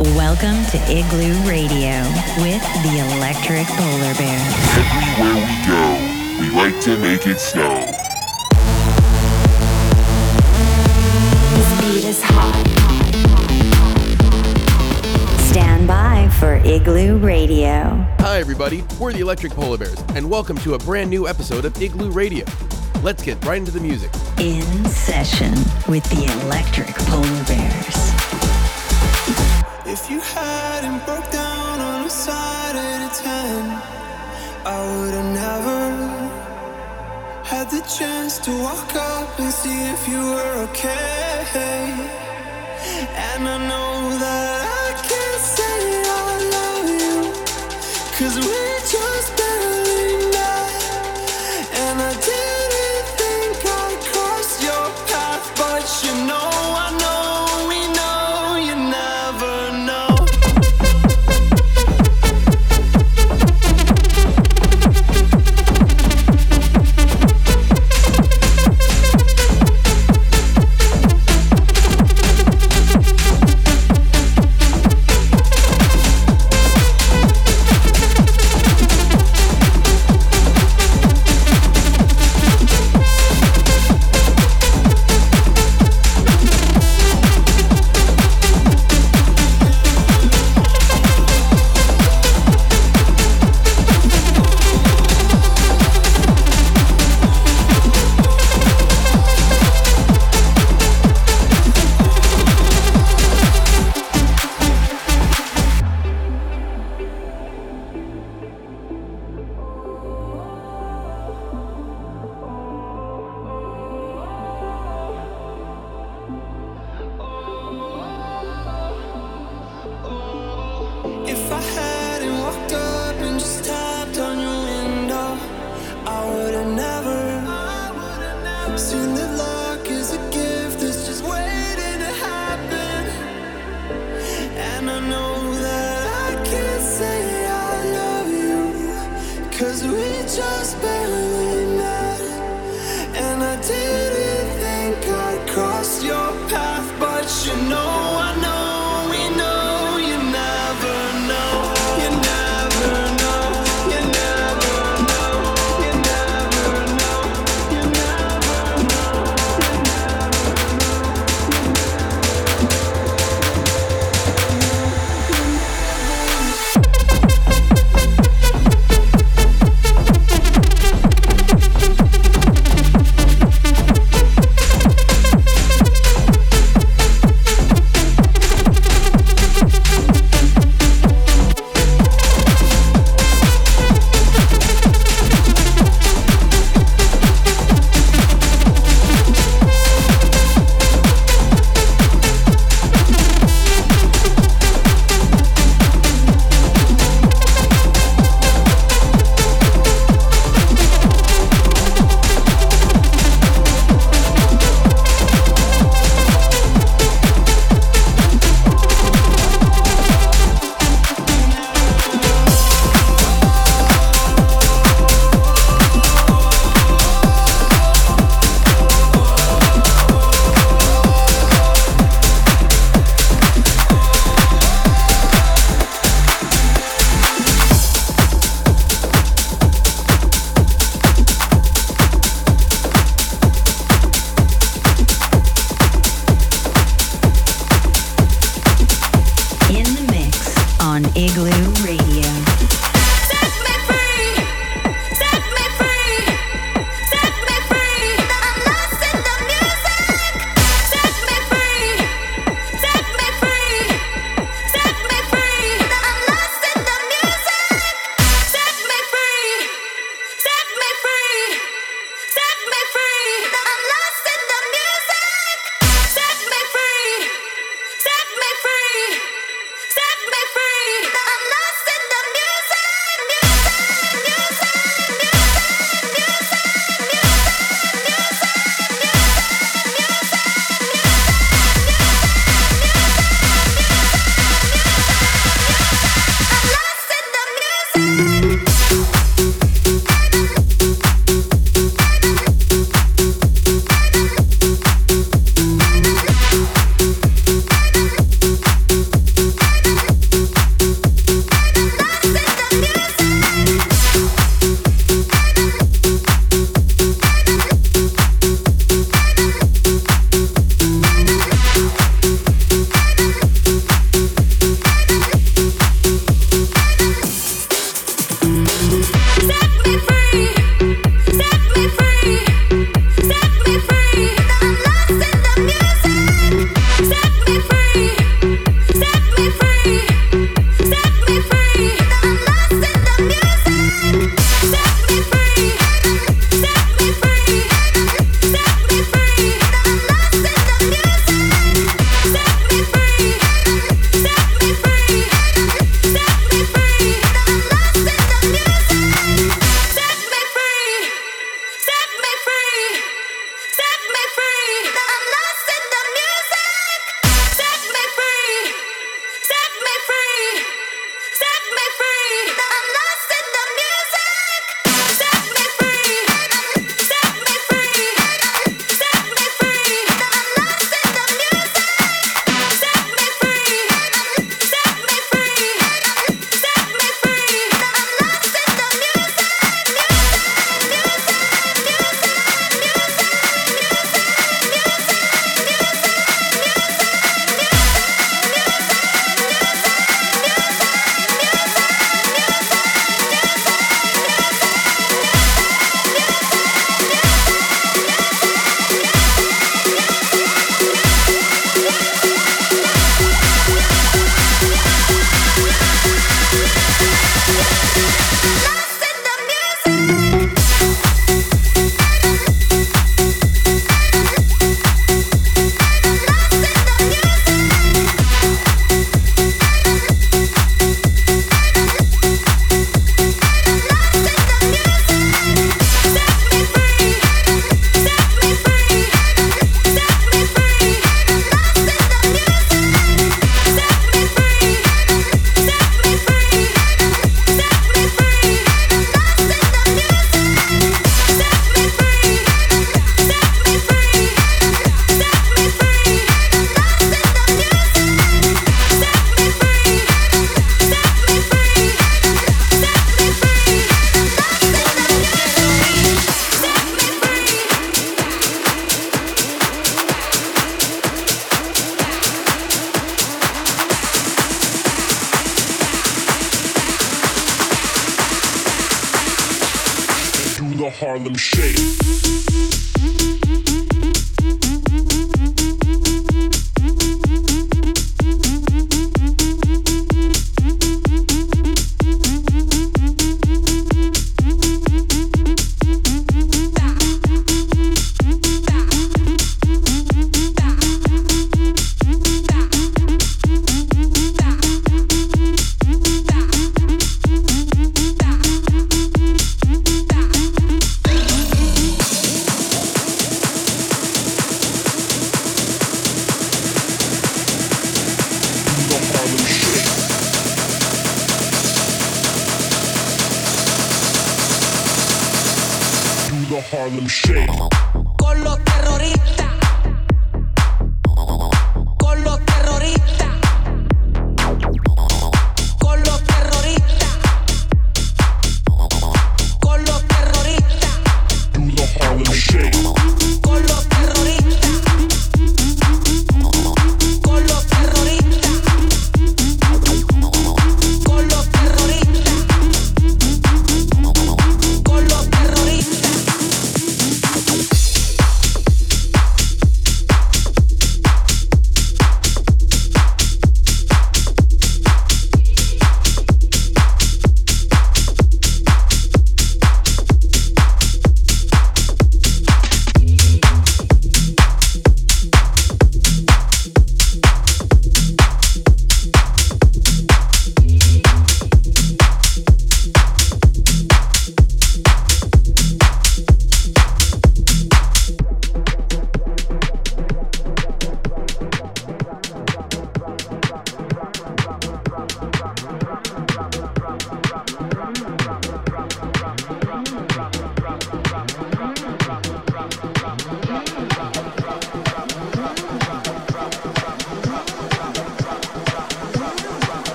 [0.00, 2.00] Welcome to Igloo Radio
[2.38, 4.40] with the Electric Polar Bear.
[4.78, 7.84] Everywhere we go, we like to make it snow.
[11.54, 12.56] This beat is hot.
[15.50, 18.02] Stand by for Igloo Radio.
[18.20, 18.82] Hi, everybody.
[18.98, 22.46] We're the Electric Polar Bears, and welcome to a brand new episode of Igloo Radio.
[23.02, 24.10] Let's get right into the music.
[24.38, 25.52] In session
[25.88, 28.19] with the Electric Polar Bears.
[30.02, 33.62] If you hadn't broke down on a side of ten,
[34.64, 35.82] I would have never
[37.44, 41.92] had the chance to walk up and see if you were okay.
[43.28, 47.16] And I know that I can't say I love you,
[48.16, 48.59] cause we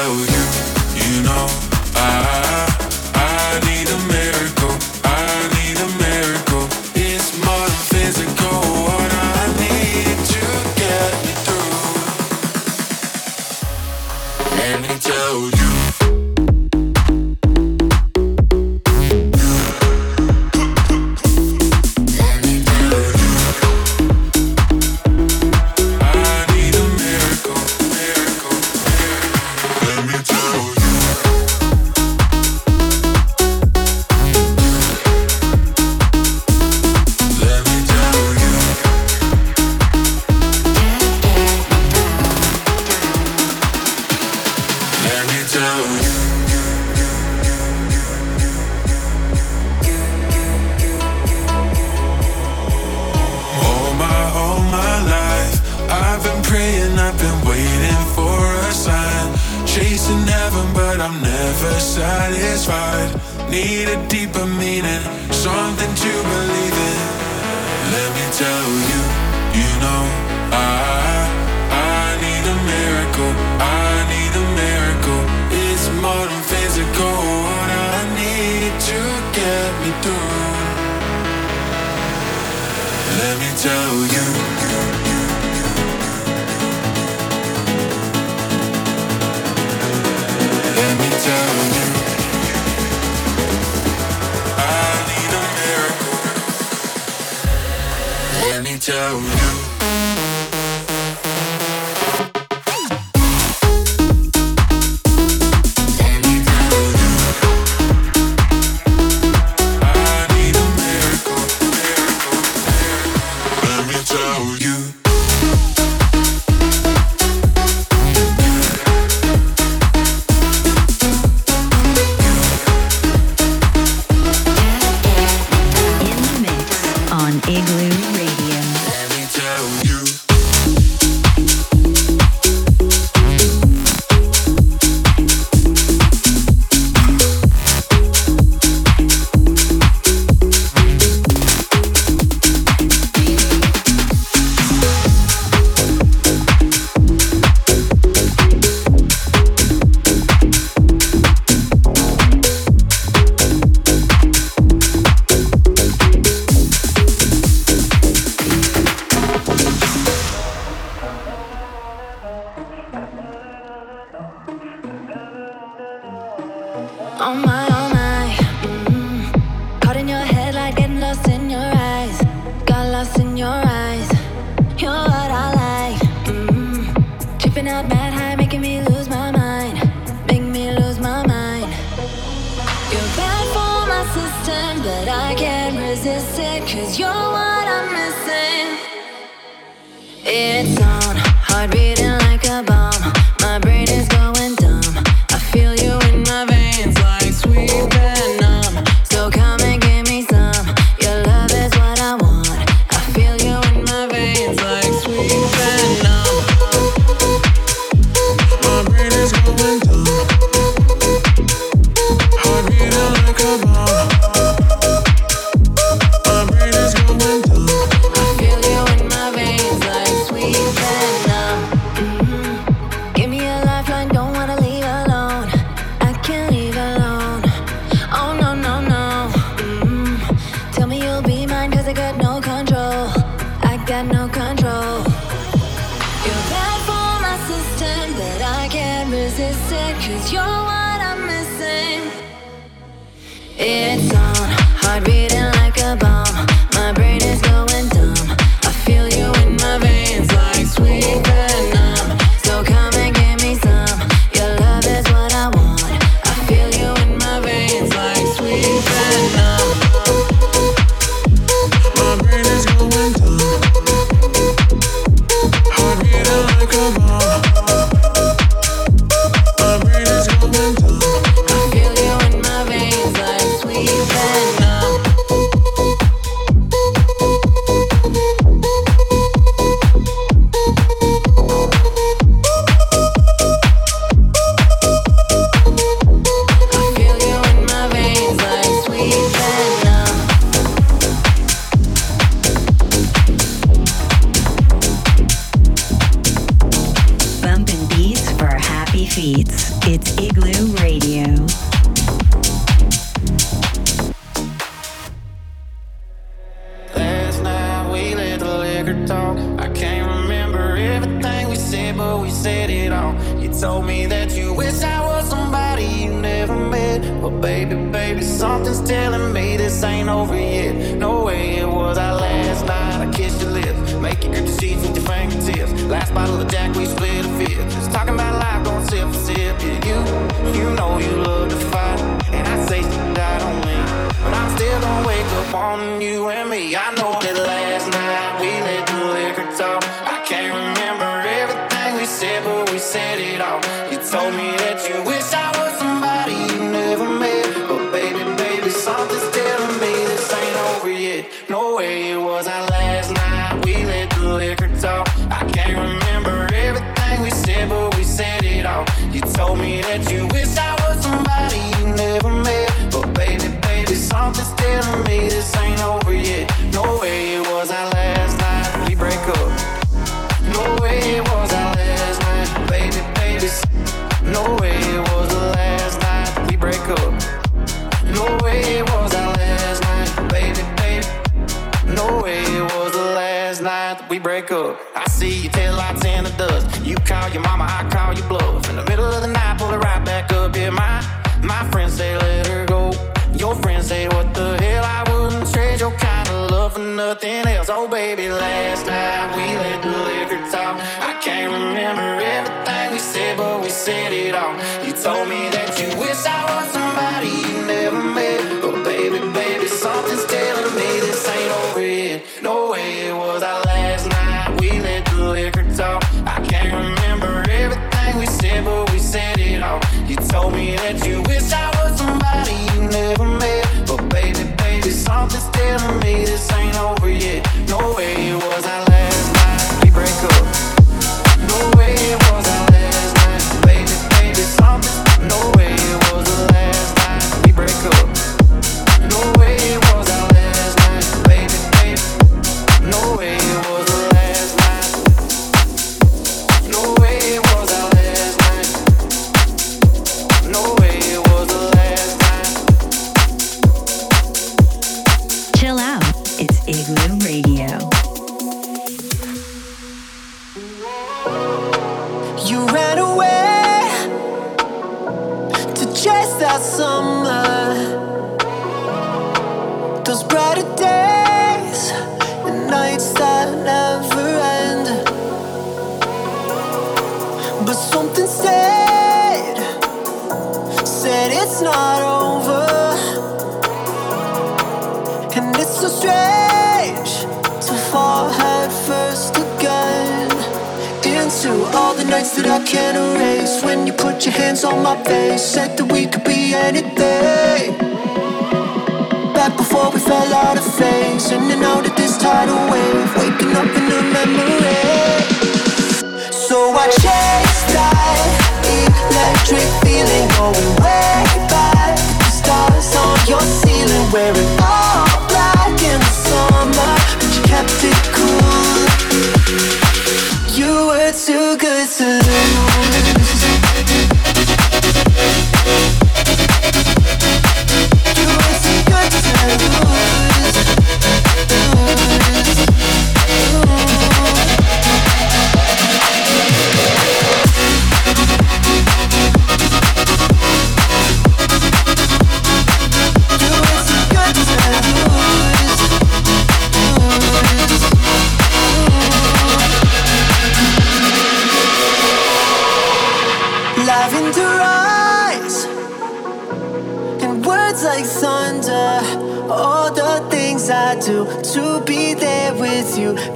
[0.00, 0.44] tell you,
[0.94, 1.46] you know,
[1.94, 2.59] I
[240.20, 240.59] cause
[388.28, 388.49] blow.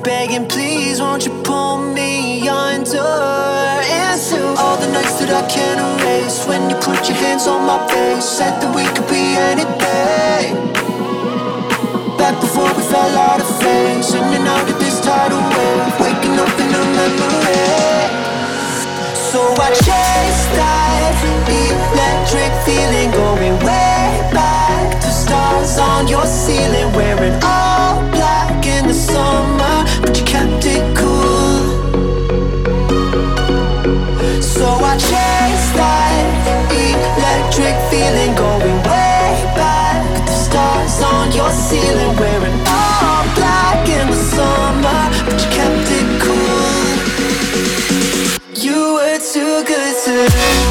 [0.03, 2.99] begging, please, won't you pull me under?
[3.85, 6.47] Into all the nights that I can't erase.
[6.47, 10.73] When you put your hands on my face, said that we could be anything.
[12.17, 16.37] Back before we fell out of phase, in and out of this tidal wave, waking
[16.41, 17.65] up in a memory.
[19.31, 20.95] So I chase that
[21.95, 27.74] electric feeling, going way back to stars on your ceiling, wearing all.
[37.57, 40.27] electric feeling going way back.
[40.27, 46.21] The stars on your ceiling, wearing all black in the summer, but you kept it
[46.23, 46.95] cool.
[48.61, 50.64] You were too good to.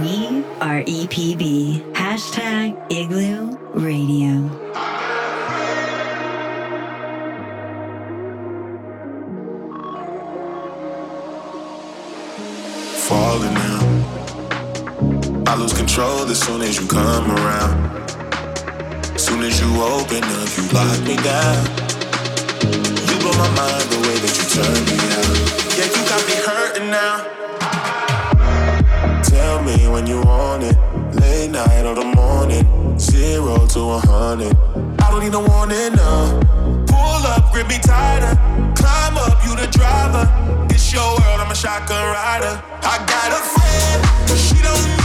[0.00, 1.92] We are EPB.
[1.92, 4.48] Hashtag Igloo Radio.
[13.10, 13.80] falling now.
[15.46, 17.74] I lose control as soon as you come around.
[19.14, 21.60] As soon as you open up, you lock me down.
[23.04, 25.36] You blow my mind the way that you turn me out.
[25.76, 27.39] Yeah, you got me hurting now.
[29.22, 30.76] Tell me when you want it.
[31.20, 32.98] Late night or the morning.
[32.98, 34.56] Zero to a hundred.
[35.00, 36.40] I don't need no warning, no.
[36.86, 38.34] Pull up, grip me tighter.
[38.74, 40.24] Climb up, you the driver.
[40.70, 42.62] It's your world, I'm a shotgun rider.
[42.82, 44.99] I got a friend, she don't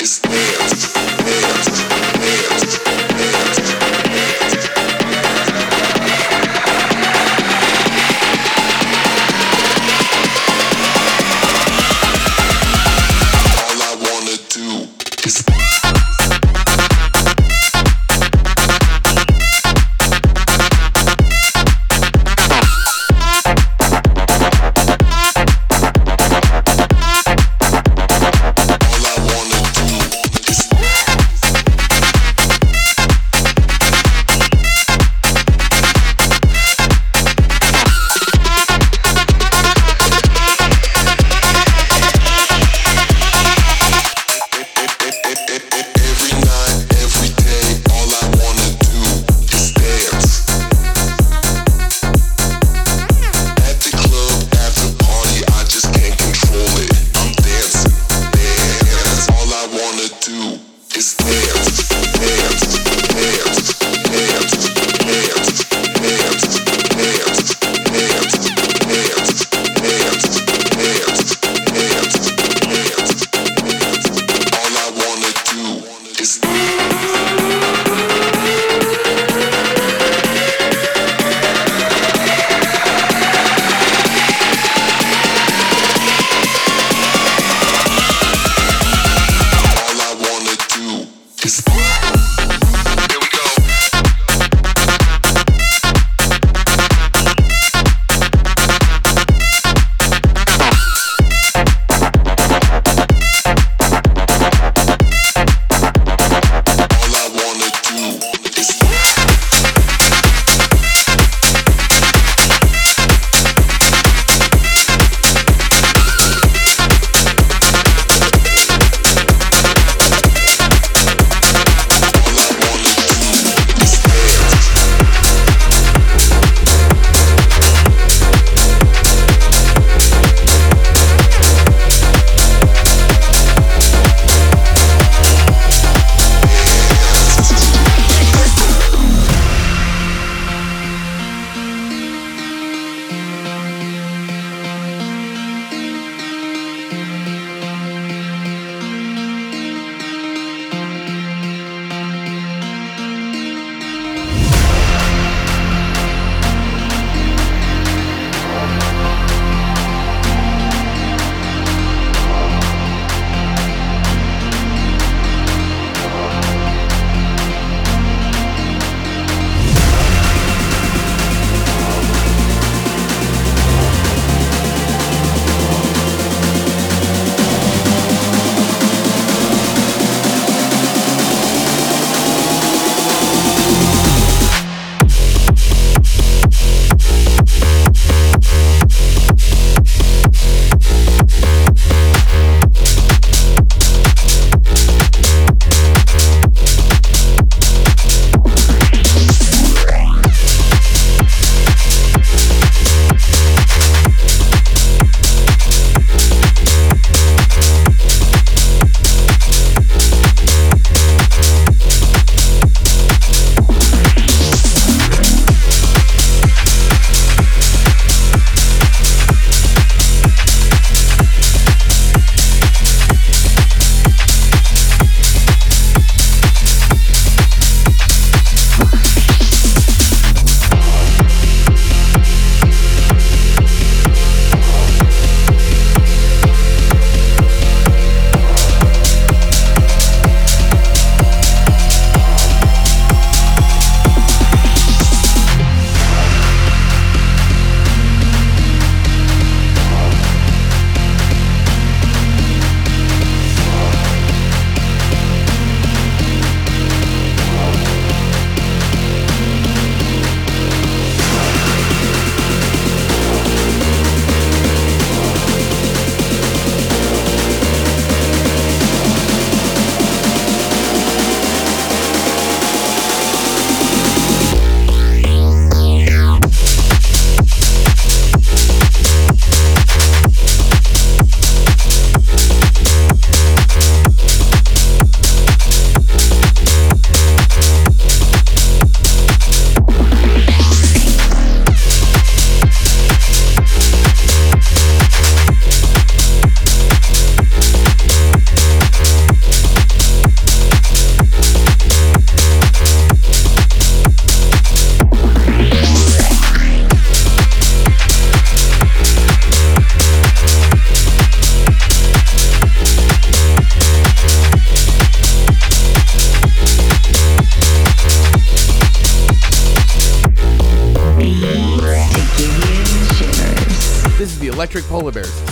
[0.00, 0.49] Just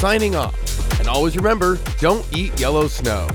[0.08, 0.56] signing off.
[1.00, 3.28] And always remember, don't eat yellow snow.